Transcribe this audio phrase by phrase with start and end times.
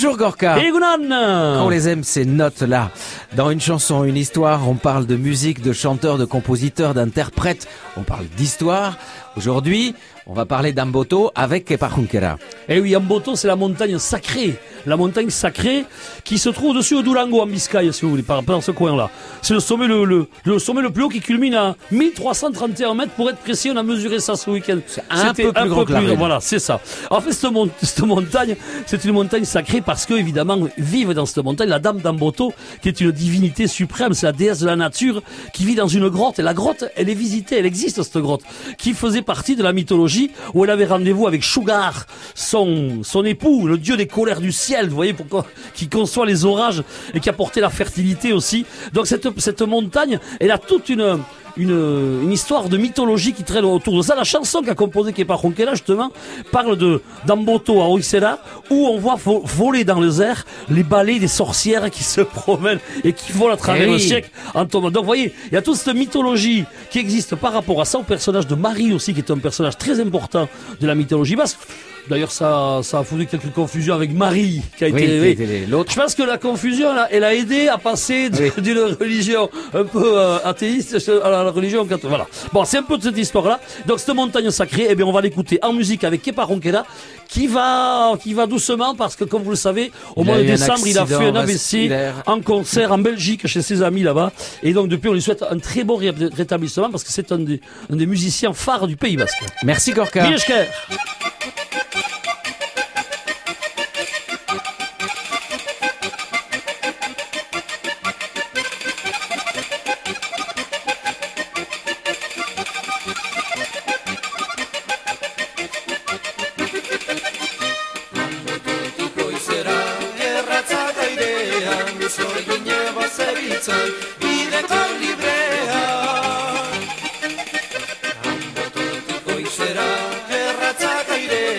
[0.00, 0.60] Bonjour Gorka.
[0.62, 1.10] Egunon
[1.64, 2.92] On les aime ces notes-là.
[3.34, 7.66] Dans une chanson, une histoire, on parle de musique, de chanteurs, de compositeurs, d'interprètes.
[7.96, 8.96] On parle d'histoire.
[9.36, 12.36] Aujourd'hui, on va parler d'Amboto avec Kepa Junquera.
[12.68, 14.56] Eh oui, Amboto, c'est la montagne sacrée.
[14.86, 15.84] La montagne sacrée
[16.24, 19.10] qui se trouve au-dessus de Durango, en Biscaye, si vous voulez, par, par ce coin-là.
[19.42, 23.12] C'est le sommet le, le, le sommet le plus haut qui culmine à 1331 mètres.
[23.12, 24.78] Pour être précis, on a mesuré ça ce week-end.
[25.10, 26.14] un C'était peu plus grand que.
[26.16, 26.80] Voilà, c'est ça.
[27.10, 31.24] En fait, cette, mon- cette montagne, c'est une montagne sacrée parce que, évidemment, vive dans
[31.24, 32.52] cette montagne la dame d'Amboto,
[32.82, 34.12] qui est une divinité suprême.
[34.12, 35.22] C'est la déesse de la nature
[35.54, 36.38] qui vit dans une grotte.
[36.38, 38.42] Et la grotte, elle est visitée, elle existe, cette grotte,
[38.76, 43.66] qui faisait partie de la mythologie où elle avait rendez-vous avec Sugar, son, son époux,
[43.66, 46.82] le dieu des colères du ciel, vous voyez, pourquoi, qui conçoit les orages
[47.14, 48.66] et qui a porté la fertilité aussi.
[48.92, 51.18] Donc cette, cette montagne, elle a toute une,
[51.58, 54.14] une, une histoire de mythologie qui traîne autour de ça.
[54.14, 56.10] La chanson qu'a composée Kepa Ronquela, justement,
[56.52, 58.38] parle de d'Amboto à Oisela,
[58.70, 62.80] où on voit vo- voler dans les airs les balais des sorcières qui se promènent
[63.04, 64.00] et qui volent à travers Eh le oui.
[64.00, 64.90] siècle en tombant.
[64.90, 67.98] Donc, vous voyez, il y a toute cette mythologie qui existe par rapport à ça,
[67.98, 70.48] au personnage de Marie aussi, qui est un personnage très important
[70.80, 71.58] de la mythologie basque.
[72.08, 75.36] D'ailleurs, ça, ça a foutu quelques confusions avec Marie, qui a Oui, été...
[75.36, 75.92] qui était l'autre.
[75.92, 79.84] Je pense que la confusion, elle a, elle a aidé à passer d'une religion un
[79.84, 82.08] peu euh, athéiste à la religion catholique.
[82.08, 82.26] Voilà.
[82.52, 83.60] Bon, c'est un peu de cette histoire-là.
[83.86, 86.84] Donc, cette montagne sacrée, eh bien, on va l'écouter en musique avec Kepa Ronquera,
[87.28, 90.42] qui va, qui va doucement parce que, comme vous le savez, au Il mois de
[90.44, 91.74] décembre, il a fait un AVC
[92.26, 94.32] en concert en Belgique chez ses amis là-bas.
[94.62, 97.38] Et donc, depuis, on lui souhaite un très bon ré- rétablissement parce que c'est un
[97.38, 97.60] des,
[97.92, 99.42] un des musiciens phares du Pays Basque.
[99.62, 100.22] Merci Gorka.
[122.08, 123.76] svoju njevo sevica
[124.20, 125.98] ide kao librea.
[128.22, 131.58] Tamo to ti koji se rade, raca kaj rea.